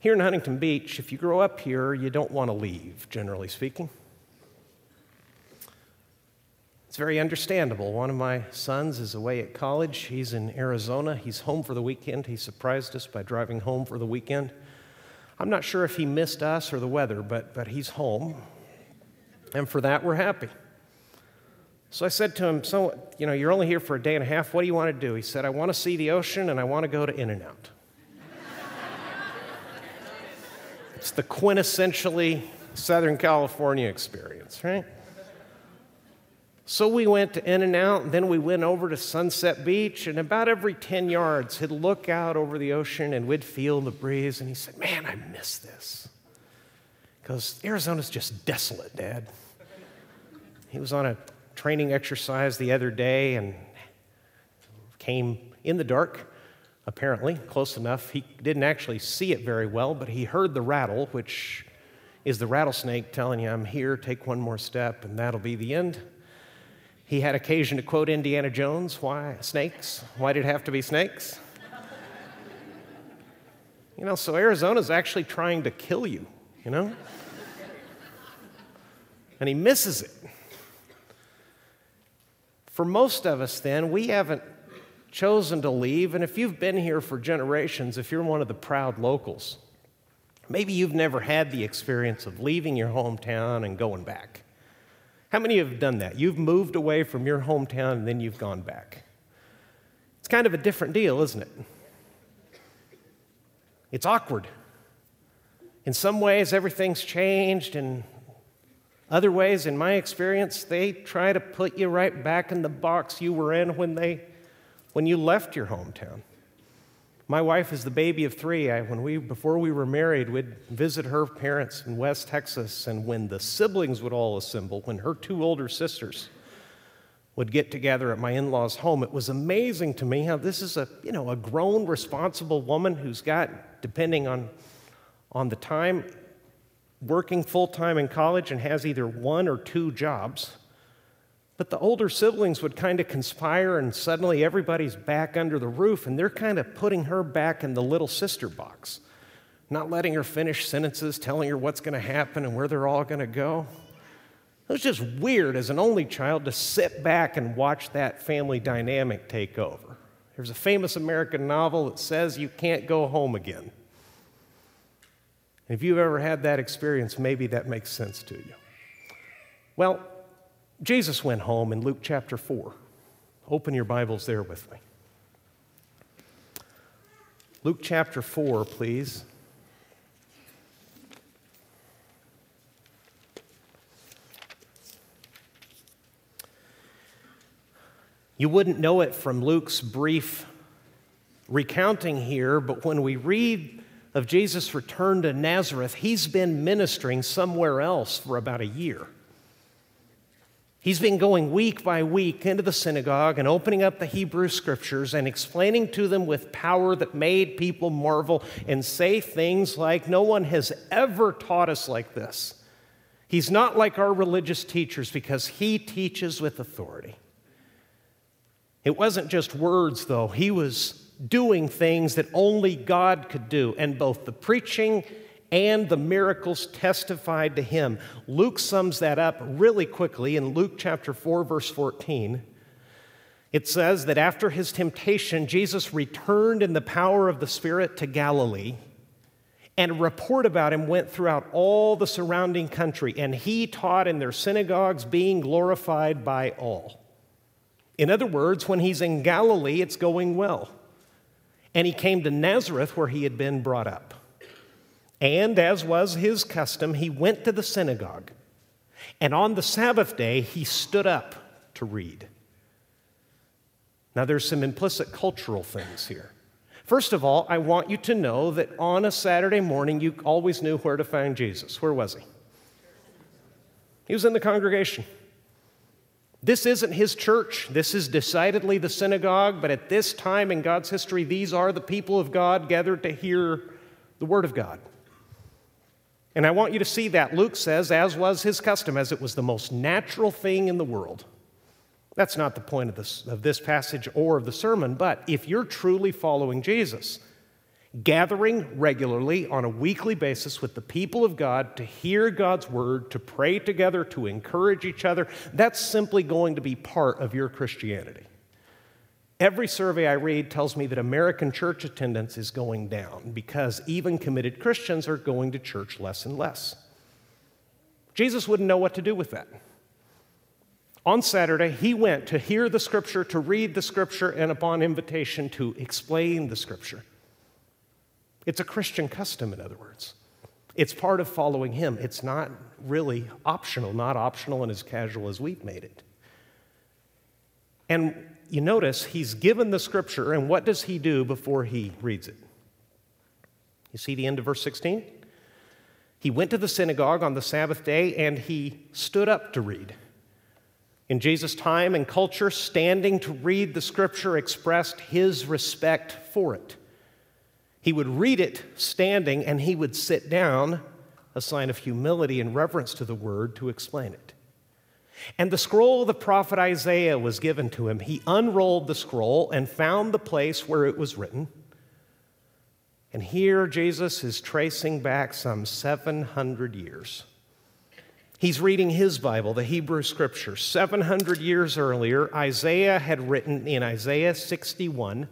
[0.00, 3.48] Here in Huntington Beach, if you grow up here, you don't want to leave, generally
[3.48, 3.90] speaking.
[6.86, 7.92] It's very understandable.
[7.92, 9.98] One of my sons is away at college.
[10.04, 11.16] He's in Arizona.
[11.16, 12.26] He's home for the weekend.
[12.26, 14.52] He surprised us by driving home for the weekend.
[15.40, 18.36] I'm not sure if he missed us or the weather, but, but he's home.
[19.52, 20.48] And for that, we're happy.
[21.90, 24.22] So I said to him, So, you know, you're only here for a day and
[24.22, 24.54] a half.
[24.54, 25.14] What do you want to do?
[25.14, 27.30] He said, I want to see the ocean and I want to go to In
[27.30, 27.70] N Out.
[30.98, 32.42] It's the quintessentially
[32.74, 34.84] Southern California experience, right?
[36.66, 40.08] So we went to In N Out, and then we went over to Sunset Beach,
[40.08, 43.92] and about every 10 yards, he'd look out over the ocean and we'd feel the
[43.92, 46.08] breeze, and he said, Man, I miss this.
[47.22, 49.28] Because Arizona's just desolate, Dad.
[50.70, 51.16] He was on a
[51.54, 53.54] training exercise the other day and
[54.98, 56.27] came in the dark,
[56.88, 58.10] apparently, close enough.
[58.10, 61.66] He didn't actually see it very well, but he heard the rattle, which
[62.24, 65.74] is the rattlesnake telling you, I'm here, take one more step, and that'll be the
[65.74, 65.98] end.
[67.04, 69.02] He had occasion to quote Indiana Jones.
[69.02, 70.02] Why snakes?
[70.16, 71.38] Why did it have to be snakes?
[73.98, 76.26] You know, so Arizona's actually trying to kill you,
[76.64, 76.90] you know?
[79.40, 80.10] And he misses it.
[82.66, 84.42] For most of us, then, we haven't
[85.10, 86.14] chosen to leave.
[86.14, 89.58] And if you've been here for generations, if you're one of the proud locals,
[90.48, 94.42] maybe you've never had the experience of leaving your hometown and going back.
[95.30, 96.18] How many of you have done that?
[96.18, 99.04] You've moved away from your hometown and then you've gone back.
[100.20, 101.50] It's kind of a different deal, isn't it?
[103.90, 104.46] It's awkward.
[105.84, 107.76] In some ways, everything's changed.
[107.76, 108.04] In
[109.10, 113.22] other ways, in my experience, they try to put you right back in the box
[113.22, 114.20] you were in when, they,
[114.92, 116.22] when you left your hometown.
[117.30, 118.70] My wife is the baby of three.
[118.70, 123.04] I, when we, before we were married, we'd visit her parents in West Texas, and
[123.04, 126.30] when the siblings would all assemble, when her two older sisters
[127.36, 130.78] would get together at my in-laws' home, it was amazing to me how this is
[130.78, 134.48] a, you know, a grown, responsible woman who's got, depending on,
[135.30, 136.04] on the time,
[137.02, 140.56] working full-time in college and has either one or two jobs
[141.58, 146.06] but the older siblings would kind of conspire, and suddenly everybody's back under the roof,
[146.06, 149.00] and they're kind of putting her back in the little sister box,
[149.68, 153.04] not letting her finish sentences, telling her what's going to happen and where they're all
[153.04, 153.66] going to go.
[154.68, 158.60] It was just weird as an only child to sit back and watch that family
[158.60, 159.98] dynamic take over.
[160.36, 163.72] There's a famous American novel that says you can't go home again.
[165.68, 168.54] If you've ever had that experience, maybe that makes sense to you.
[169.74, 170.00] Well,
[170.82, 172.72] Jesus went home in Luke chapter 4.
[173.50, 174.78] Open your Bibles there with me.
[177.64, 179.24] Luke chapter 4, please.
[188.36, 190.46] You wouldn't know it from Luke's brief
[191.48, 193.82] recounting here, but when we read
[194.14, 199.08] of Jesus' return to Nazareth, he's been ministering somewhere else for about a year.
[200.80, 205.12] He's been going week by week into the synagogue and opening up the Hebrew scriptures
[205.12, 210.22] and explaining to them with power that made people marvel and say things like, No
[210.22, 212.54] one has ever taught us like this.
[213.26, 217.16] He's not like our religious teachers because he teaches with authority.
[218.84, 220.92] It wasn't just words, though, he was
[221.26, 225.04] doing things that only God could do, and both the preaching
[225.50, 227.98] and the miracles testified to him.
[228.26, 232.42] Luke sums that up really quickly in Luke chapter 4, verse 14.
[233.50, 238.06] It says that after his temptation, Jesus returned in the power of the Spirit to
[238.06, 238.74] Galilee,
[239.78, 244.18] and a report about him went throughout all the surrounding country, and he taught in
[244.18, 247.00] their synagogues, being glorified by all.
[247.96, 250.68] In other words, when he's in Galilee, it's going well.
[251.74, 254.14] And he came to Nazareth, where he had been brought up.
[255.20, 258.30] And as was his custom, he went to the synagogue.
[259.20, 261.34] And on the Sabbath day, he stood up
[261.74, 262.28] to read.
[264.14, 266.32] Now, there's some implicit cultural things here.
[266.84, 270.62] First of all, I want you to know that on a Saturday morning, you always
[270.62, 271.82] knew where to find Jesus.
[271.82, 272.24] Where was he?
[274.06, 275.04] He was in the congregation.
[276.42, 277.68] This isn't his church.
[277.70, 281.80] This is decidedly the synagogue, but at this time in God's history, these are the
[281.80, 283.74] people of God gathered to hear
[284.18, 284.80] the Word of God.
[286.38, 287.34] And I want you to see that.
[287.34, 290.84] Luke says, as was his custom, as it was the most natural thing in the
[290.84, 291.24] world.
[292.14, 295.48] That's not the point of this, of this passage or of the sermon, but if
[295.48, 297.18] you're truly following Jesus,
[298.04, 303.10] gathering regularly on a weekly basis with the people of God to hear God's word,
[303.10, 307.48] to pray together, to encourage each other, that's simply going to be part of your
[307.48, 308.28] Christianity.
[309.40, 314.18] Every survey I read tells me that American church attendance is going down because even
[314.18, 316.74] committed Christians are going to church less and less.
[318.14, 319.46] Jesus wouldn't know what to do with that.
[321.06, 325.48] On Saturday, he went to hear the scripture, to read the scripture, and upon invitation
[325.50, 327.04] to explain the scripture.
[328.44, 330.14] It's a Christian custom, in other words.
[330.74, 331.96] It's part of following him.
[332.00, 332.50] It's not
[332.84, 336.02] really optional, not optional and as casual as we've made it.
[337.88, 338.14] And
[338.50, 342.36] you notice he's given the scripture, and what does he do before he reads it?
[343.92, 345.04] You see the end of verse 16?
[346.18, 349.94] He went to the synagogue on the Sabbath day and he stood up to read.
[351.08, 356.76] In Jesus' time and culture, standing to read the scripture expressed his respect for it.
[357.80, 360.82] He would read it standing and he would sit down,
[361.34, 364.27] a sign of humility and reverence to the word, to explain it.
[365.36, 368.00] And the scroll of the prophet Isaiah was given to him.
[368.00, 371.48] He unrolled the scroll and found the place where it was written.
[373.12, 377.24] And here Jesus is tracing back some 700 years.
[378.38, 380.54] He's reading his Bible, the Hebrew Scripture.
[380.54, 385.28] 700 years earlier, Isaiah had written in Isaiah 61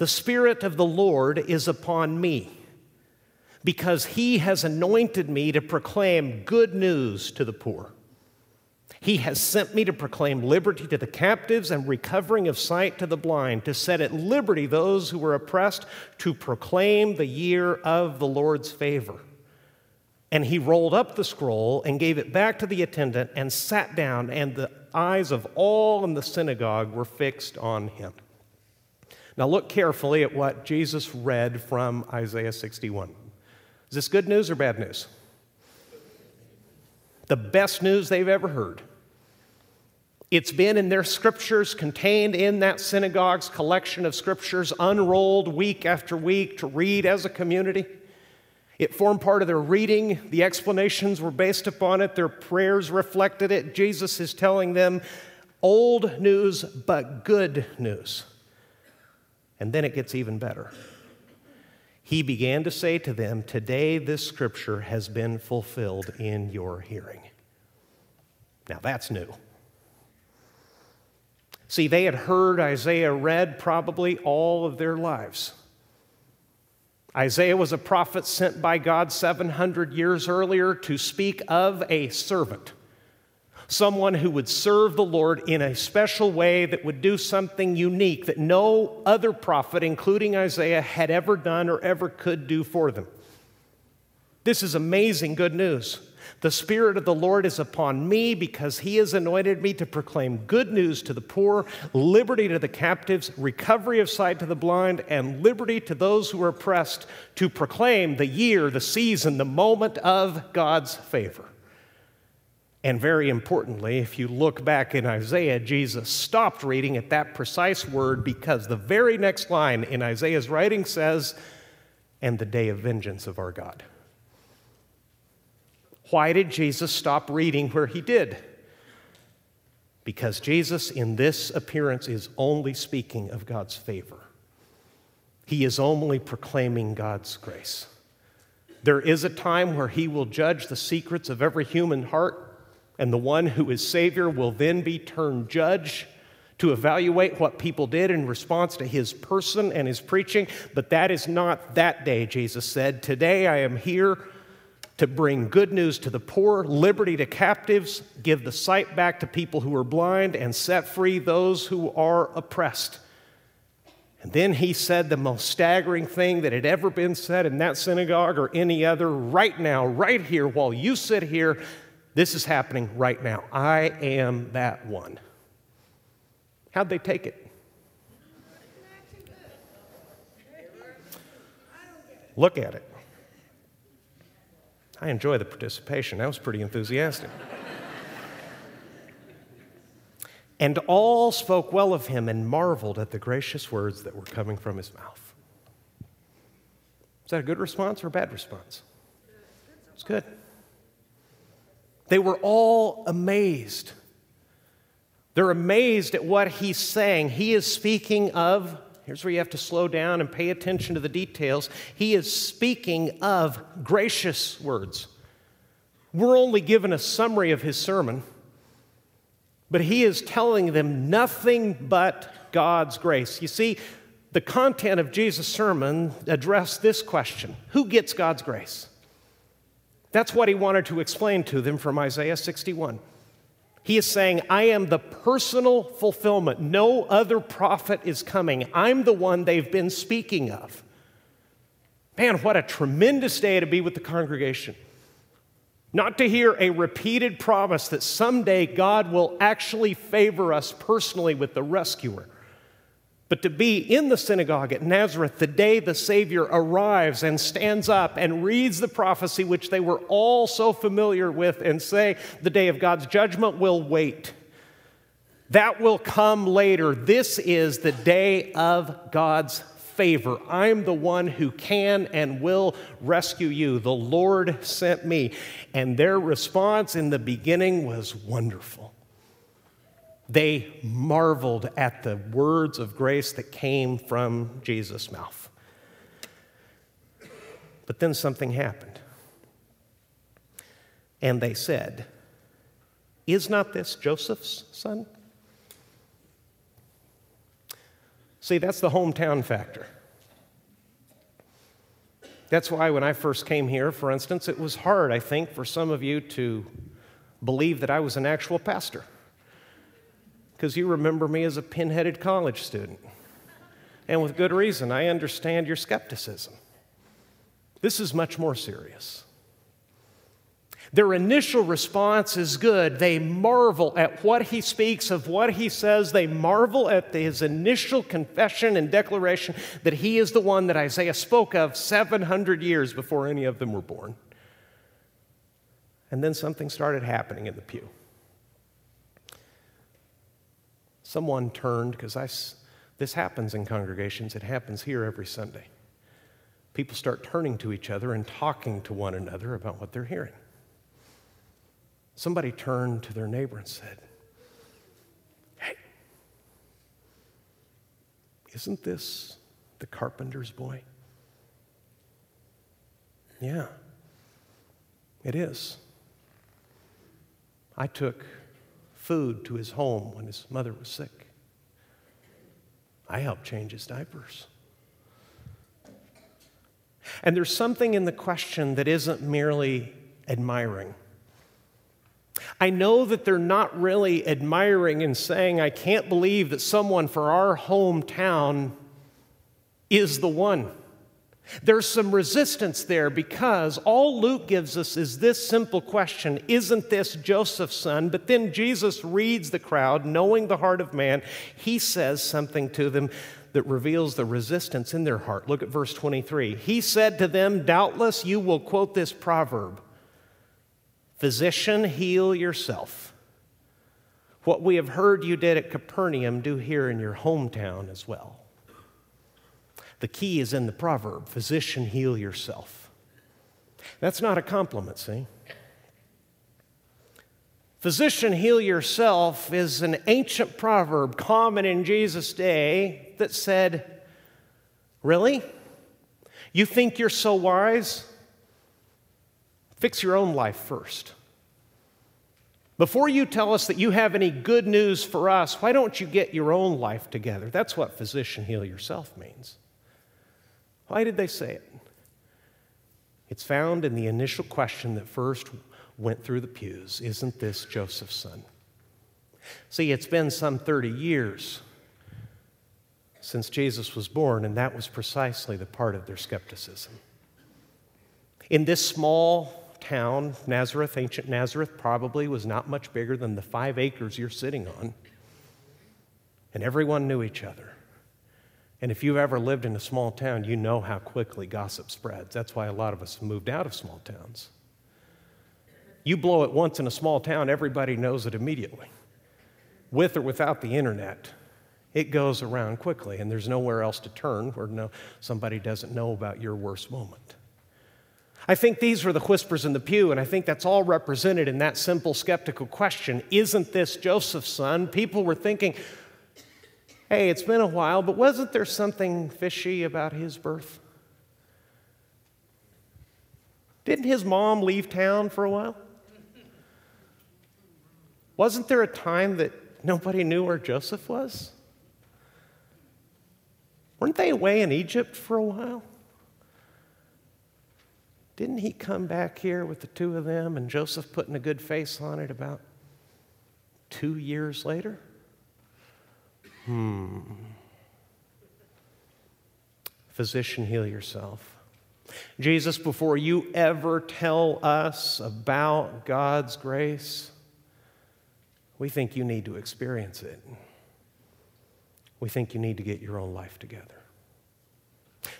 [0.00, 2.48] the Spirit of the Lord is upon me,
[3.62, 7.92] because he has anointed me to proclaim good news to the poor.
[9.02, 13.06] He has sent me to proclaim liberty to the captives and recovering of sight to
[13.06, 15.86] the blind, to set at liberty those who were oppressed,
[16.18, 19.20] to proclaim the year of the Lord's favor.
[20.30, 23.96] And he rolled up the scroll and gave it back to the attendant and sat
[23.96, 28.12] down, and the eyes of all in the synagogue were fixed on him.
[29.34, 33.08] Now, look carefully at what Jesus read from Isaiah 61.
[33.88, 35.06] Is this good news or bad news?
[37.28, 38.82] The best news they've ever heard.
[40.30, 46.16] It's been in their scriptures, contained in that synagogue's collection of scriptures, unrolled week after
[46.16, 47.84] week to read as a community.
[48.78, 50.20] It formed part of their reading.
[50.30, 52.14] The explanations were based upon it.
[52.14, 53.74] Their prayers reflected it.
[53.74, 55.02] Jesus is telling them
[55.62, 58.22] old news, but good news.
[59.58, 60.72] And then it gets even better.
[62.04, 67.22] He began to say to them, Today this scripture has been fulfilled in your hearing.
[68.68, 69.28] Now that's new.
[71.70, 75.52] See, they had heard Isaiah read probably all of their lives.
[77.16, 82.72] Isaiah was a prophet sent by God 700 years earlier to speak of a servant
[83.68, 88.26] someone who would serve the Lord in a special way that would do something unique
[88.26, 93.06] that no other prophet, including Isaiah, had ever done or ever could do for them.
[94.42, 96.00] This is amazing good news.
[96.40, 100.38] The Spirit of the Lord is upon me because He has anointed me to proclaim
[100.46, 105.04] good news to the poor, liberty to the captives, recovery of sight to the blind,
[105.08, 109.98] and liberty to those who are oppressed, to proclaim the year, the season, the moment
[109.98, 111.44] of God's favor.
[112.82, 117.86] And very importantly, if you look back in Isaiah, Jesus stopped reading at that precise
[117.86, 121.34] word because the very next line in Isaiah's writing says,
[122.22, 123.82] and the day of vengeance of our God.
[126.10, 128.36] Why did Jesus stop reading where he did?
[130.04, 134.18] Because Jesus, in this appearance, is only speaking of God's favor.
[135.46, 137.86] He is only proclaiming God's grace.
[138.82, 142.46] There is a time where he will judge the secrets of every human heart
[142.98, 146.06] and the one who is Savior will then be turned judge
[146.58, 150.46] to evaluate what people did in response to his person and his preaching.
[150.74, 153.02] But that is not that day, Jesus said.
[153.02, 154.18] Today I am here
[155.00, 159.26] to bring good news to the poor, liberty to captives, give the sight back to
[159.26, 162.98] people who are blind, and set free those who are oppressed.
[164.20, 167.78] And then he said the most staggering thing that had ever been said in that
[167.78, 171.62] synagogue or any other right now, right here, while you sit here
[172.12, 173.44] this is happening right now.
[173.50, 175.18] I am that one.
[176.72, 177.46] How'd they take it?
[182.36, 182.89] Look at it.
[185.00, 186.18] I enjoy the participation.
[186.18, 187.30] That was pretty enthusiastic.
[190.58, 194.58] and all spoke well of him and marveled at the gracious words that were coming
[194.58, 195.34] from his mouth.
[197.24, 198.82] Is that a good response or a bad response?
[199.94, 200.24] It's good.
[202.08, 203.92] They were all amazed.
[205.34, 207.30] They're amazed at what he's saying.
[207.30, 208.76] He is speaking of,
[209.10, 211.68] Here's where you have to slow down and pay attention to the details.
[211.96, 215.08] He is speaking of gracious words.
[216.12, 218.22] We're only given a summary of his sermon,
[219.68, 223.42] but he is telling them nothing but God's grace.
[223.42, 223.78] You see,
[224.30, 228.88] the content of Jesus' sermon addressed this question Who gets God's grace?
[230.12, 233.00] That's what he wanted to explain to them from Isaiah 61.
[233.82, 236.60] He is saying, I am the personal fulfillment.
[236.60, 238.68] No other prophet is coming.
[238.74, 240.82] I'm the one they've been speaking of.
[242.18, 244.74] Man, what a tremendous day to be with the congregation.
[245.92, 251.54] Not to hear a repeated promise that someday God will actually favor us personally with
[251.54, 252.28] the rescuer
[253.30, 257.88] but to be in the synagogue at Nazareth the day the Savior arrives and stands
[257.88, 262.50] up and reads the prophecy which they were all so familiar with and say, the
[262.50, 264.34] day of God's judgment will wait.
[265.50, 266.92] That will come later.
[266.92, 270.40] This is the day of God's favor.
[270.48, 273.78] I'm the one who can and will rescue you.
[273.78, 275.34] The Lord sent me.
[275.72, 278.79] And their response in the beginning was wonderful.
[280.30, 285.48] They marveled at the words of grace that came from Jesus' mouth.
[287.84, 289.00] But then something happened.
[291.20, 292.06] And they said,
[293.26, 295.06] Is not this Joseph's son?
[298.38, 299.88] See, that's the hometown factor.
[302.50, 305.64] That's why when I first came here, for instance, it was hard, I think, for
[305.64, 306.64] some of you to
[307.44, 309.04] believe that I was an actual pastor
[310.60, 312.98] because you remember me as a pinheaded college student.
[314.06, 316.52] And with good reason, I understand your skepticism.
[317.80, 319.24] This is much more serious.
[320.92, 322.98] Their initial response is good.
[322.98, 326.12] They marvel at what he speaks, of what he says.
[326.12, 331.14] They marvel at his initial confession and declaration that he is the one that Isaiah
[331.14, 334.14] spoke of 700 years before any of them were born.
[336.10, 337.88] And then something started happening in the pew.
[341.10, 342.54] Someone turned, because
[342.98, 345.64] this happens in congregations, it happens here every Sunday.
[346.72, 350.32] People start turning to each other and talking to one another about what they're hearing.
[352.14, 353.98] Somebody turned to their neighbor and said,
[355.56, 355.74] Hey,
[358.52, 359.36] isn't this
[359.80, 360.80] the carpenter's boy?
[363.40, 363.66] Yeah,
[365.24, 365.78] it is.
[367.76, 368.24] I took
[369.10, 371.26] food to his home when his mother was sick.
[373.08, 374.46] I helped change his diapers.
[377.24, 379.92] And there's something in the question that isn't merely
[380.28, 380.94] admiring.
[382.60, 387.32] I know that they're not really admiring and saying, I can't believe that someone for
[387.32, 388.70] our hometown
[389.90, 390.70] is the one.
[391.62, 397.14] There's some resistance there because all Luke gives us is this simple question Isn't this
[397.14, 398.08] Joseph's son?
[398.08, 401.22] But then Jesus reads the crowd, knowing the heart of man.
[401.56, 403.10] He says something to them
[403.52, 405.48] that reveals the resistance in their heart.
[405.48, 406.54] Look at verse 23.
[406.54, 409.80] He said to them, Doubtless you will quote this proverb
[411.16, 413.12] Physician, heal yourself.
[414.44, 418.39] What we have heard you did at Capernaum, do here in your hometown as well.
[420.00, 422.90] The key is in the proverb physician, heal yourself.
[424.00, 425.26] That's not a compliment, see?
[427.78, 434.02] Physician, heal yourself is an ancient proverb common in Jesus' day that said,
[435.02, 435.42] Really?
[436.52, 438.04] You think you're so wise?
[439.76, 441.14] Fix your own life first.
[442.76, 446.06] Before you tell us that you have any good news for us, why don't you
[446.06, 447.48] get your own life together?
[447.48, 449.56] That's what physician, heal yourself means.
[450.90, 451.72] Why did they say it?
[453.28, 455.46] It's found in the initial question that first
[455.98, 458.42] went through the pews Isn't this Joseph's son?
[459.68, 461.60] See, it's been some 30 years
[463.20, 466.94] since Jesus was born, and that was precisely the part of their skepticism.
[468.50, 473.78] In this small town, Nazareth, ancient Nazareth, probably was not much bigger than the five
[473.78, 474.92] acres you're sitting on,
[476.52, 477.74] and everyone knew each other.
[478.82, 482.34] And if you've ever lived in a small town, you know how quickly gossip spreads.
[482.34, 484.48] That's why a lot of us moved out of small towns.
[486.02, 488.88] You blow it once in a small town, everybody knows it immediately.
[489.90, 491.30] With or without the internet,
[491.92, 496.12] it goes around quickly, and there's nowhere else to turn where no, somebody doesn't know
[496.12, 497.34] about your worst moment.
[498.48, 501.48] I think these were the whispers in the pew, and I think that's all represented
[501.48, 504.86] in that simple skeptical question Isn't this Joseph's son?
[504.86, 505.74] People were thinking,
[507.10, 510.78] Hey, it's been a while, but wasn't there something fishy about his birth?
[513.84, 515.76] Didn't his mom leave town for a while?
[518.36, 519.52] Wasn't there a time that
[519.84, 521.50] nobody knew where Joseph was?
[523.98, 525.82] Weren't they away in Egypt for a while?
[528.36, 531.60] Didn't he come back here with the two of them and Joseph putting a good
[531.60, 532.60] face on it about
[533.90, 535.00] two years later?
[536.70, 537.18] Hmm.
[540.10, 541.56] Physician, heal yourself.
[542.38, 547.32] Jesus, before you ever tell us about God's grace,
[548.78, 550.40] we think you need to experience it.
[552.20, 554.04] We think you need to get your own life together.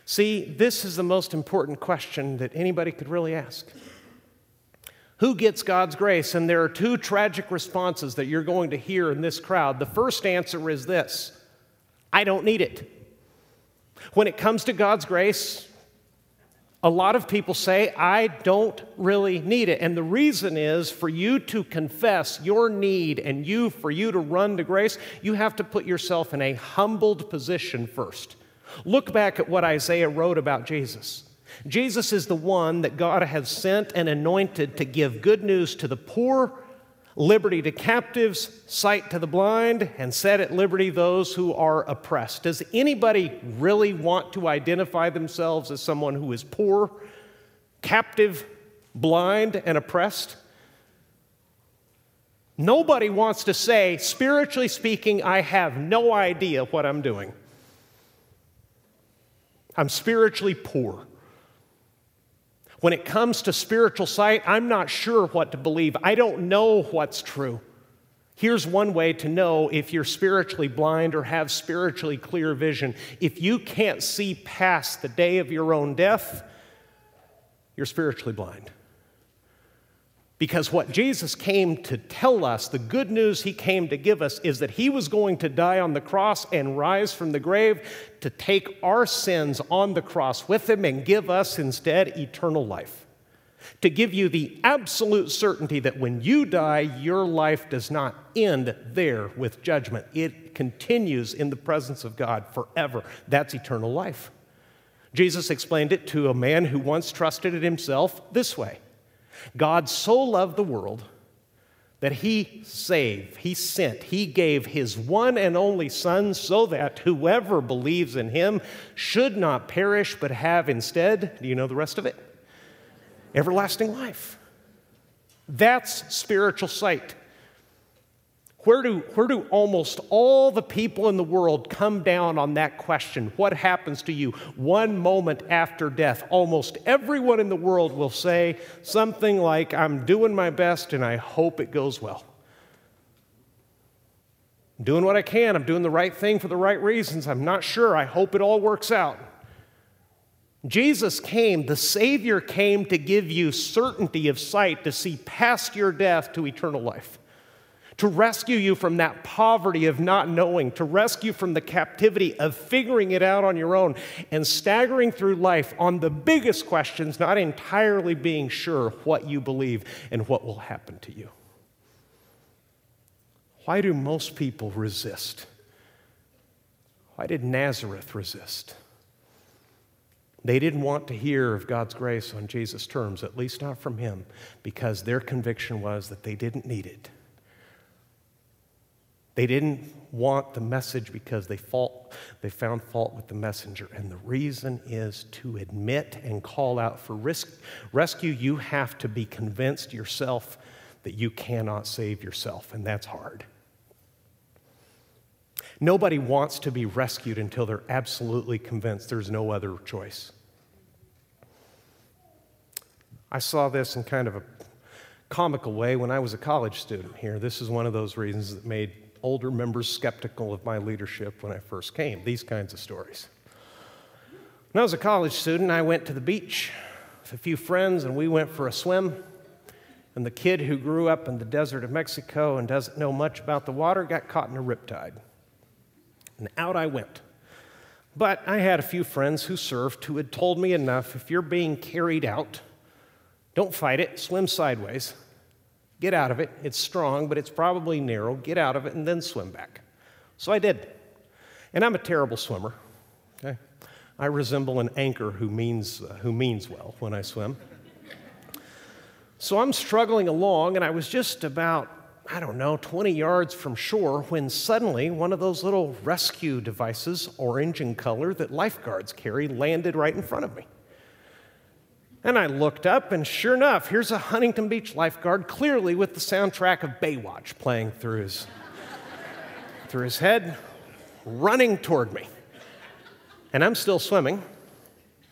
[0.05, 3.69] See, this is the most important question that anybody could really ask.
[5.21, 6.35] Who gets God's grace?
[6.35, 9.79] And there are two tragic responses that you're going to hear in this crowd.
[9.79, 11.39] The first answer is this
[12.13, 12.91] I don't need it.
[14.15, 15.69] When it comes to God's grace,
[16.83, 19.83] a lot of people say, I don't really need it.
[19.83, 24.19] And the reason is for you to confess your need and you, for you to
[24.19, 28.37] run to grace, you have to put yourself in a humbled position first.
[28.87, 31.25] Look back at what Isaiah wrote about Jesus.
[31.67, 35.89] Jesus is the one that God has sent and anointed to give good news to
[35.89, 36.53] the poor,
[37.17, 42.45] liberty to captives, sight to the blind, and set at liberty those who are oppressed.
[42.45, 46.91] Does anybody really want to identify themselves as someone who is poor,
[47.83, 48.47] captive,
[48.95, 50.37] blind, and oppressed?
[52.57, 57.33] Nobody wants to say, spiritually speaking, I have no idea what I'm doing.
[59.77, 61.07] I'm spiritually poor.
[62.81, 65.97] When it comes to spiritual sight, I'm not sure what to believe.
[66.03, 67.61] I don't know what's true.
[68.37, 72.95] Here's one way to know if you're spiritually blind or have spiritually clear vision.
[73.21, 76.43] If you can't see past the day of your own death,
[77.77, 78.71] you're spiritually blind.
[80.41, 84.39] Because what Jesus came to tell us, the good news he came to give us,
[84.39, 87.87] is that he was going to die on the cross and rise from the grave
[88.23, 93.05] to take our sins on the cross with him and give us instead eternal life.
[93.83, 98.75] To give you the absolute certainty that when you die, your life does not end
[98.95, 100.07] there with judgment.
[100.15, 103.05] It continues in the presence of God forever.
[103.29, 104.31] That's eternal life.
[105.13, 108.79] Jesus explained it to a man who once trusted it himself this way.
[109.57, 111.05] God so loved the world
[112.01, 117.61] that he saved, he sent, he gave his one and only Son so that whoever
[117.61, 118.61] believes in him
[118.95, 122.17] should not perish but have instead, do you know the rest of it?
[123.35, 124.39] Everlasting life.
[125.47, 127.15] That's spiritual sight.
[128.65, 132.77] Where do, where do almost all the people in the world come down on that
[132.77, 133.33] question?
[133.37, 136.25] What happens to you one moment after death?
[136.29, 141.17] Almost everyone in the world will say something like, I'm doing my best and I
[141.17, 142.23] hope it goes well.
[144.79, 145.57] I'm doing what I can.
[145.57, 147.27] I'm doing the right thing for the right reasons.
[147.27, 147.97] I'm not sure.
[147.97, 149.19] I hope it all works out.
[150.67, 155.93] Jesus came, the Savior came to give you certainty of sight to see past your
[155.93, 157.19] death to eternal life
[158.01, 162.39] to rescue you from that poverty of not knowing, to rescue you from the captivity
[162.41, 163.95] of figuring it out on your own
[164.31, 169.85] and staggering through life on the biggest questions, not entirely being sure what you believe
[170.11, 171.29] and what will happen to you.
[173.67, 175.45] Why do most people resist?
[177.17, 178.77] Why did Nazareth resist?
[180.43, 183.99] They didn't want to hear of God's grace on Jesus' terms, at least not from
[183.99, 184.25] him,
[184.63, 187.11] because their conviction was that they didn't need it.
[189.41, 193.89] They didn't want the message because they, fault, they found fault with the messenger.
[193.95, 197.49] And the reason is to admit and call out for risk,
[197.91, 200.59] rescue, you have to be convinced yourself
[201.05, 203.47] that you cannot save yourself, and that's hard.
[205.81, 210.33] Nobody wants to be rescued until they're absolutely convinced there's no other choice.
[213.33, 214.43] I saw this in kind of a
[215.31, 217.39] comical way when I was a college student here.
[217.39, 221.53] This is one of those reasons that made older members skeptical of my leadership when
[221.53, 222.25] I first came.
[222.25, 223.29] These kinds of stories.
[224.73, 226.71] When I was a college student, I went to the beach
[227.23, 229.23] with a few friends and we went for a swim.
[230.15, 233.41] And the kid who grew up in the desert of Mexico and doesn't know much
[233.41, 235.15] about the water got caught in a riptide.
[236.39, 237.21] And out I went.
[238.17, 241.43] But I had a few friends who surfed who had told me enough if you're
[241.43, 242.61] being carried out,
[243.55, 245.15] don't fight it, swim sideways.
[246.01, 246.51] Get out of it.
[246.63, 248.35] It's strong, but it's probably narrow.
[248.35, 249.83] Get out of it and then swim back.
[250.39, 250.89] So I did.
[251.75, 252.75] And I'm a terrible swimmer.
[253.39, 253.59] Okay?
[254.19, 257.57] I resemble an anchor who means, uh, who means well when I swim.
[259.39, 261.89] So I'm struggling along, and I was just about,
[262.31, 267.31] I don't know, 20 yards from shore when suddenly one of those little rescue devices,
[267.39, 270.67] orange in color, that lifeguards carry, landed right in front of me.
[272.23, 276.21] And I looked up, and sure enough, here's a Huntington Beach lifeguard, clearly with the
[276.21, 278.47] soundtrack of Baywatch playing through his,
[279.89, 280.59] through his head,
[281.25, 282.29] running toward me.
[283.55, 284.43] And I'm still swimming.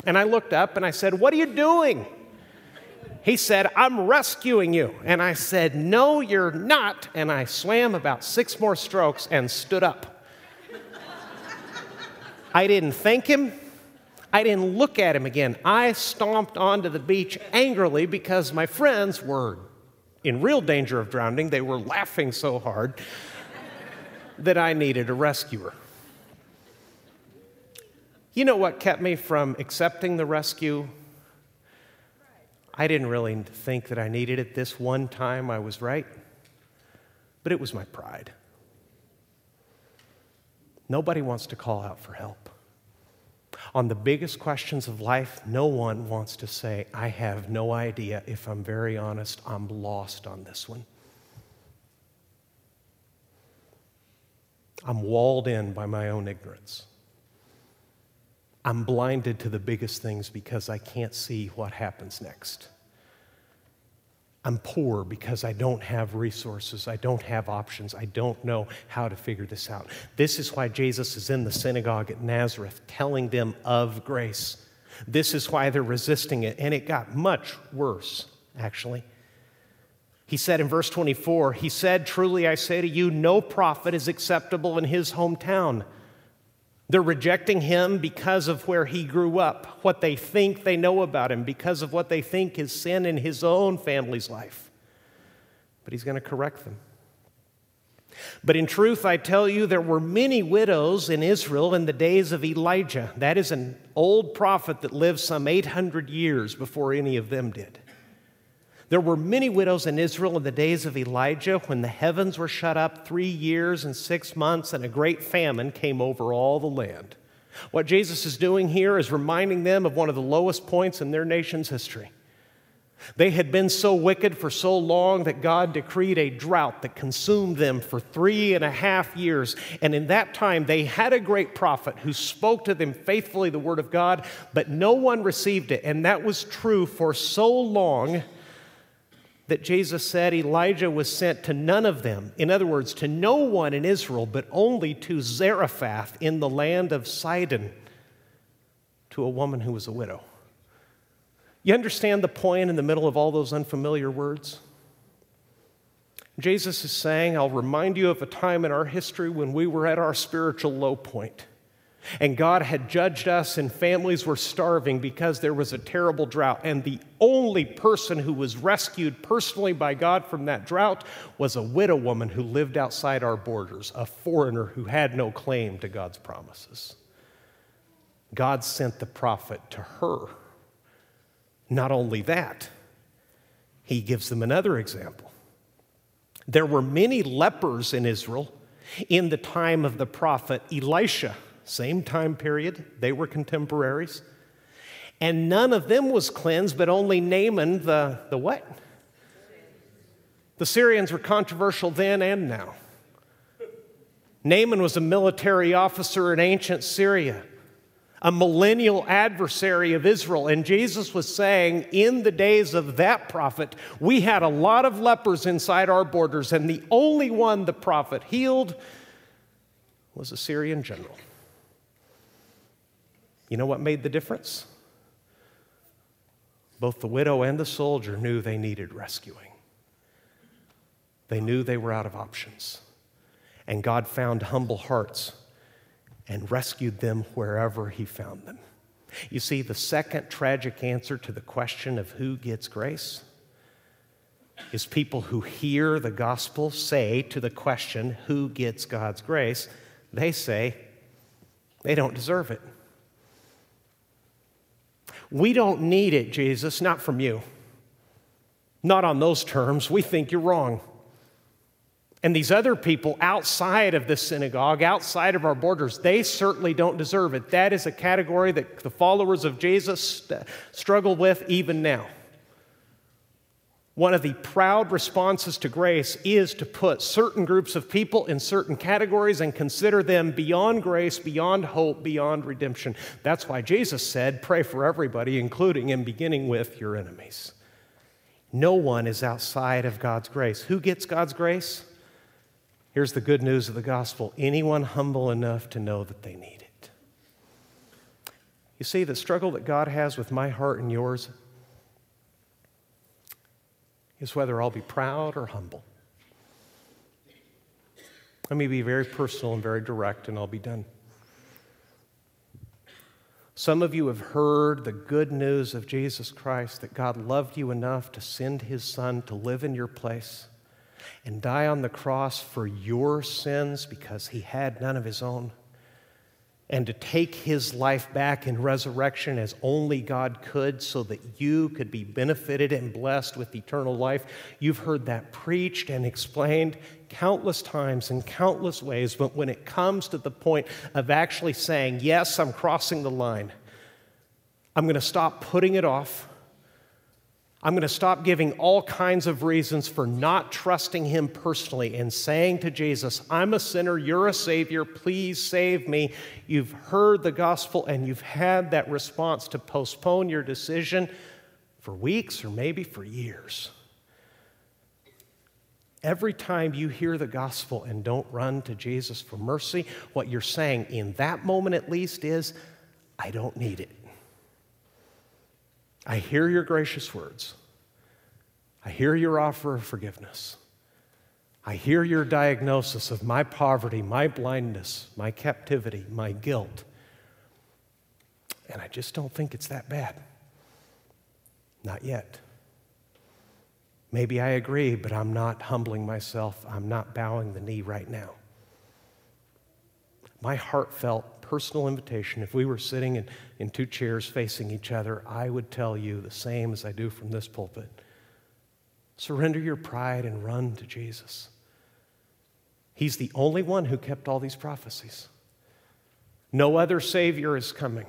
[0.06, 2.06] And I looked up and I said, What are you doing?
[3.22, 4.94] He said, I'm rescuing you.
[5.04, 7.08] And I said, No, you're not.
[7.14, 10.24] And I swam about six more strokes and stood up.
[12.54, 13.52] I didn't thank him.
[14.32, 15.56] I didn't look at him again.
[15.64, 19.58] I stomped onto the beach angrily because my friends were
[20.22, 21.50] in real danger of drowning.
[21.50, 23.00] They were laughing so hard
[24.38, 25.72] that I needed a rescuer.
[28.34, 30.88] You know what kept me from accepting the rescue?
[32.74, 35.50] I didn't really think that I needed it this one time.
[35.50, 36.06] I was right.
[37.42, 38.32] But it was my pride.
[40.88, 42.48] Nobody wants to call out for help.
[43.74, 48.22] On the biggest questions of life, no one wants to say, I have no idea.
[48.26, 50.86] If I'm very honest, I'm lost on this one.
[54.84, 56.84] I'm walled in by my own ignorance.
[58.64, 62.68] I'm blinded to the biggest things because I can't see what happens next.
[64.44, 66.86] I'm poor because I don't have resources.
[66.88, 67.94] I don't have options.
[67.94, 69.88] I don't know how to figure this out.
[70.16, 74.64] This is why Jesus is in the synagogue at Nazareth telling them of grace.
[75.06, 76.56] This is why they're resisting it.
[76.58, 78.26] And it got much worse,
[78.58, 79.04] actually.
[80.26, 84.08] He said in verse 24, He said, Truly I say to you, no prophet is
[84.08, 85.84] acceptable in his hometown.
[86.90, 91.30] They're rejecting him because of where he grew up, what they think they know about
[91.30, 94.70] him, because of what they think is sin in his own family's life.
[95.84, 96.78] But he's going to correct them.
[98.42, 102.32] But in truth, I tell you, there were many widows in Israel in the days
[102.32, 103.12] of Elijah.
[103.16, 107.78] That is an old prophet that lived some 800 years before any of them did.
[108.88, 112.48] There were many widows in Israel in the days of Elijah when the heavens were
[112.48, 116.66] shut up three years and six months and a great famine came over all the
[116.66, 117.14] land.
[117.70, 121.10] What Jesus is doing here is reminding them of one of the lowest points in
[121.10, 122.12] their nation's history.
[123.16, 127.56] They had been so wicked for so long that God decreed a drought that consumed
[127.56, 129.54] them for three and a half years.
[129.82, 133.58] And in that time, they had a great prophet who spoke to them faithfully the
[133.58, 135.82] word of God, but no one received it.
[135.84, 138.22] And that was true for so long
[139.48, 142.32] that Jesus said Elijah was sent to none of them.
[142.36, 146.92] In other words, to no one in Israel, but only to Zarephath in the land
[146.92, 147.72] of Sidon,
[149.10, 150.22] to a woman who was a widow.
[151.62, 154.60] You understand the point in the middle of all those unfamiliar words?
[156.38, 159.86] Jesus is saying, I'll remind you of a time in our history when we were
[159.86, 161.46] at our spiritual low point.
[162.20, 166.60] And God had judged us, and families were starving because there was a terrible drought.
[166.64, 171.04] And the only person who was rescued personally by God from that drought
[171.36, 175.78] was a widow woman who lived outside our borders, a foreigner who had no claim
[175.78, 176.94] to God's promises.
[178.34, 180.26] God sent the prophet to her.
[181.70, 182.68] Not only that,
[183.82, 185.30] he gives them another example.
[186.46, 188.52] There were many lepers in Israel
[189.08, 191.34] in the time of the prophet Elisha.
[191.68, 194.22] Same time period, they were contemporaries.
[195.20, 198.66] And none of them was cleansed, but only Naaman, the, the what?
[200.56, 202.74] The Syrians were controversial then and now.
[204.44, 207.42] Naaman was a military officer in ancient Syria,
[208.22, 210.48] a millennial adversary of Israel.
[210.48, 215.00] And Jesus was saying, in the days of that prophet, we had a lot of
[215.00, 218.74] lepers inside our borders, and the only one the prophet healed
[220.14, 221.16] was a Syrian general.
[223.48, 224.66] You know what made the difference?
[226.80, 229.52] Both the widow and the soldier knew they needed rescuing.
[231.28, 232.80] They knew they were out of options.
[233.66, 235.32] And God found humble hearts
[236.26, 238.58] and rescued them wherever He found them.
[239.30, 243.22] You see, the second tragic answer to the question of who gets grace
[244.72, 249.68] is people who hear the gospel say to the question, who gets God's grace?
[250.12, 250.74] They say,
[251.82, 252.60] they don't deserve it.
[255.30, 257.42] We don't need it, Jesus, not from you.
[258.82, 259.90] Not on those terms.
[259.90, 260.80] We think you're wrong.
[262.22, 266.96] And these other people outside of the synagogue, outside of our borders, they certainly don't
[266.96, 267.50] deserve it.
[267.50, 270.28] That is a category that the followers of Jesus
[270.72, 272.06] struggle with even now.
[273.98, 278.38] One of the proud responses to grace is to put certain groups of people in
[278.38, 282.94] certain categories and consider them beyond grace, beyond hope, beyond redemption.
[283.24, 287.54] That's why Jesus said, Pray for everybody, including and beginning with your enemies.
[288.52, 290.60] No one is outside of God's grace.
[290.60, 291.84] Who gets God's grace?
[292.92, 296.62] Here's the good news of the gospel anyone humble enough to know that they need
[296.62, 296.90] it.
[298.78, 301.30] You see, the struggle that God has with my heart and yours
[304.20, 305.84] is whether I'll be proud or humble.
[308.50, 310.84] Let me be very personal and very direct, and I'll be done.
[313.54, 317.72] Some of you have heard the good news of Jesus Christ that God loved you
[317.72, 320.46] enough to send his son to live in your place
[321.24, 325.50] and die on the cross for your sins because he had none of his own
[326.70, 331.70] and to take his life back in resurrection as only God could so that you
[331.70, 334.26] could be benefited and blessed with eternal life.
[334.58, 336.76] You've heard that preached and explained
[337.08, 342.00] countless times in countless ways, but when it comes to the point of actually saying,
[342.02, 343.50] Yes, I'm crossing the line,
[344.76, 346.28] I'm going to stop putting it off.
[347.60, 352.12] I'm going to stop giving all kinds of reasons for not trusting Him personally and
[352.12, 356.12] saying to Jesus, I'm a sinner, you're a Savior, please save me.
[356.46, 361.08] You've heard the gospel and you've had that response to postpone your decision
[361.80, 363.70] for weeks or maybe for years.
[366.04, 370.40] Every time you hear the gospel and don't run to Jesus for mercy, what you're
[370.40, 372.54] saying in that moment at least is,
[373.18, 373.90] I don't need it.
[376.08, 377.54] I hear your gracious words.
[378.82, 380.56] I hear your offer of forgiveness.
[381.66, 386.84] I hear your diagnosis of my poverty, my blindness, my captivity, my guilt.
[388.70, 390.14] And I just don't think it's that bad.
[391.84, 392.38] Not yet.
[394.10, 396.64] Maybe I agree, but I'm not humbling myself.
[396.66, 398.30] I'm not bowing the knee right now.
[400.40, 403.26] My heartfelt personal invitation, if we were sitting in,
[403.58, 407.10] in two chairs facing each other, I would tell you the same as I do
[407.10, 407.88] from this pulpit.
[409.16, 411.48] Surrender your pride and run to Jesus.
[412.94, 415.28] He's the only one who kept all these prophecies.
[416.52, 418.06] No other Savior is coming.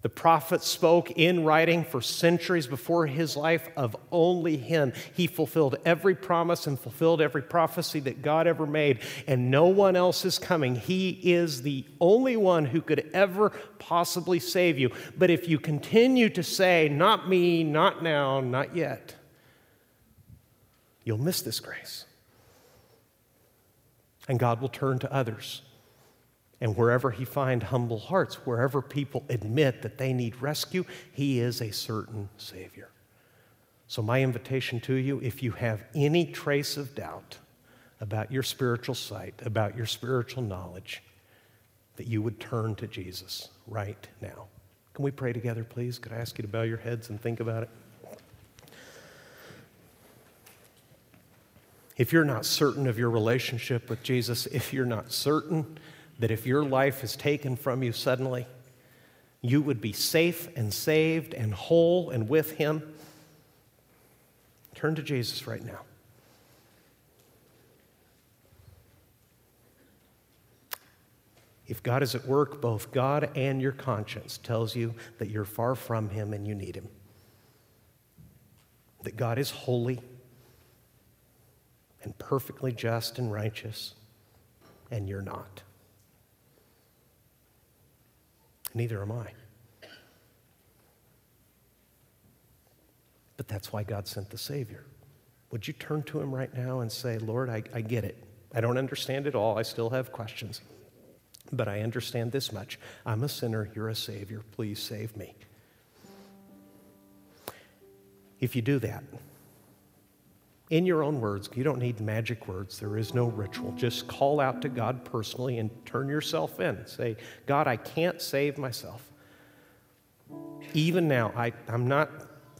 [0.00, 4.92] The prophet spoke in writing for centuries before his life of only him.
[5.14, 9.96] He fulfilled every promise and fulfilled every prophecy that God ever made, and no one
[9.96, 10.76] else is coming.
[10.76, 14.92] He is the only one who could ever possibly save you.
[15.16, 19.16] But if you continue to say, Not me, not now, not yet,
[21.02, 22.04] you'll miss this grace.
[24.28, 25.62] And God will turn to others
[26.60, 31.60] and wherever he find humble hearts, wherever people admit that they need rescue, he is
[31.60, 32.90] a certain Savior.
[33.86, 37.38] So, my invitation to you if you have any trace of doubt
[38.00, 41.02] about your spiritual sight, about your spiritual knowledge,
[41.96, 44.46] that you would turn to Jesus right now.
[44.94, 45.98] Can we pray together, please?
[45.98, 47.70] Could I ask you to bow your heads and think about it?
[51.96, 55.78] If you're not certain of your relationship with Jesus, if you're not certain
[56.18, 58.46] that if your life is taken from you suddenly,
[59.40, 62.82] you would be safe and saved and whole and with Him.
[64.74, 65.80] Turn to Jesus right now.
[71.66, 75.74] If God is at work, both God and your conscience tells you that you're far
[75.74, 76.88] from Him and you need Him.
[79.02, 80.00] That God is holy
[82.02, 83.94] and perfectly just and righteous,
[84.90, 85.62] and you're not.
[88.74, 89.32] Neither am I.
[93.36, 94.84] But that's why God sent the Savior.
[95.50, 98.22] Would you turn to Him right now and say, Lord, I, I get it.
[98.54, 99.58] I don't understand it all.
[99.58, 100.60] I still have questions.
[101.52, 103.70] But I understand this much I'm a sinner.
[103.74, 104.42] You're a Savior.
[104.52, 105.34] Please save me.
[108.40, 109.02] If you do that,
[110.70, 112.78] in your own words, you don't need magic words.
[112.78, 113.72] There is no ritual.
[113.72, 116.86] Just call out to God personally and turn yourself in.
[116.86, 119.02] Say, God, I can't save myself.
[120.74, 122.10] Even now, I, I'm, not,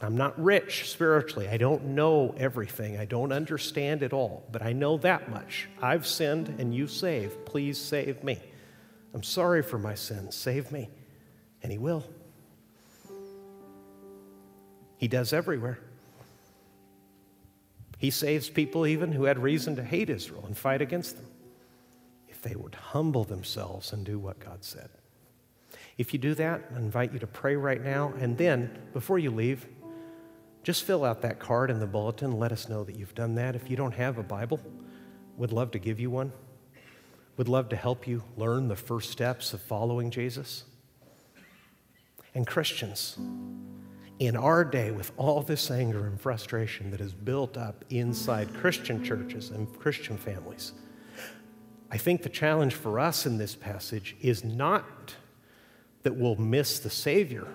[0.01, 1.47] I'm not rich spiritually.
[1.47, 2.97] I don't know everything.
[2.97, 4.47] I don't understand it all.
[4.51, 5.69] But I know that much.
[5.79, 7.45] I've sinned and you save.
[7.45, 8.39] Please save me.
[9.13, 10.35] I'm sorry for my sins.
[10.35, 10.89] Save me.
[11.61, 12.03] And He will.
[14.97, 15.79] He does everywhere.
[17.99, 21.27] He saves people even who had reason to hate Israel and fight against them
[22.29, 24.89] if they would humble themselves and do what God said.
[25.97, 28.13] If you do that, I invite you to pray right now.
[28.19, 29.67] And then, before you leave,
[30.63, 32.31] just fill out that card in the bulletin.
[32.31, 33.53] Let us know that you've done that.
[33.53, 34.61] If you don't have a Bible,
[35.35, 36.31] would love to give you one.
[37.35, 40.63] Would love to help you learn the first steps of following Jesus.
[42.33, 43.17] And Christians,
[44.19, 49.01] in our day, with all this anger and frustration that is built up inside Christian
[49.01, 50.73] churches and Christian families,
[51.89, 55.15] I think the challenge for us in this passage is not
[56.03, 57.47] that we'll miss the Savior,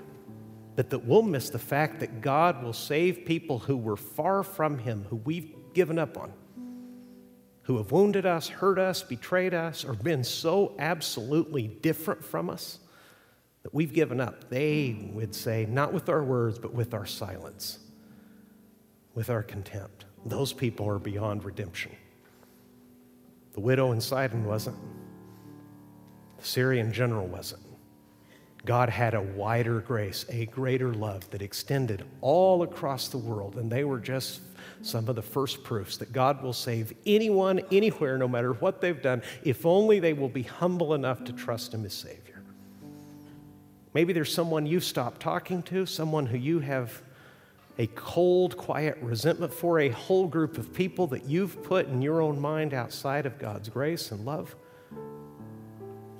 [0.74, 4.78] but that we'll miss the fact that God will save people who were far from
[4.78, 6.32] Him, who we've given up on,
[7.62, 12.78] who have wounded us, hurt us, betrayed us, or been so absolutely different from us
[13.64, 14.48] that we've given up.
[14.48, 17.80] They would say, not with our words, but with our silence,
[19.14, 20.04] with our contempt.
[20.24, 21.90] Those people are beyond redemption.
[23.54, 24.76] The widow in Sidon wasn't,
[26.38, 27.62] the Syrian general wasn't.
[28.64, 33.56] God had a wider grace, a greater love that extended all across the world.
[33.56, 34.40] And they were just
[34.80, 39.00] some of the first proofs that God will save anyone, anywhere, no matter what they've
[39.00, 42.33] done, if only they will be humble enough to trust Him as Savior.
[43.94, 47.00] Maybe there's someone you've stopped talking to, someone who you have
[47.78, 52.20] a cold, quiet resentment for, a whole group of people that you've put in your
[52.20, 54.54] own mind outside of God's grace and love.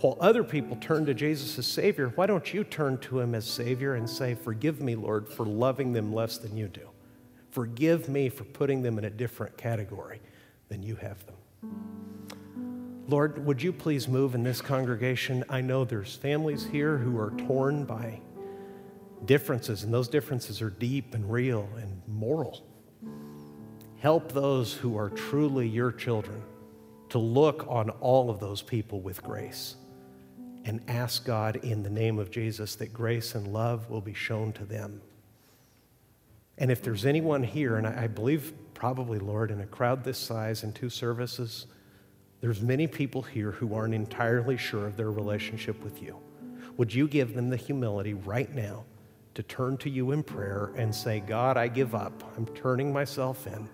[0.01, 3.47] While other people turn to Jesus as Savior, why don't you turn to Him as
[3.47, 6.89] Savior and say, Forgive me, Lord, for loving them less than you do?
[7.51, 10.21] Forgive me for putting them in a different category
[10.69, 12.04] than you have them.
[13.07, 15.45] Lord, would you please move in this congregation?
[15.51, 18.21] I know there's families here who are torn by
[19.27, 22.65] differences, and those differences are deep and real and moral.
[23.99, 26.43] Help those who are truly your children
[27.11, 29.77] to look on all of those people with grace
[30.65, 34.53] and ask God in the name of Jesus that grace and love will be shown
[34.55, 35.03] to them.
[36.57, 40.65] And if there's anyone here, and I believe probably, Lord, in a crowd this size
[40.65, 41.67] in two services,
[42.45, 46.19] there's many people here who aren't entirely sure of their relationship with you.
[46.77, 48.85] Would you give them the humility right now
[49.33, 52.23] to turn to you in prayer and say, God, I give up.
[52.37, 53.67] I'm turning myself in.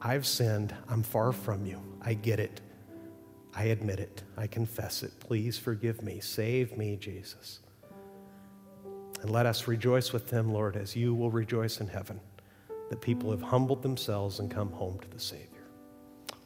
[0.00, 0.74] I've sinned.
[0.88, 1.78] I'm far from you.
[2.00, 2.62] I get it.
[3.54, 4.22] I admit it.
[4.34, 5.12] I confess it.
[5.20, 6.20] Please forgive me.
[6.20, 7.60] Save me, Jesus.
[9.20, 12.18] And let us rejoice with them, Lord, as you will rejoice in heaven,
[12.88, 15.53] that people have humbled themselves and come home to the Savior.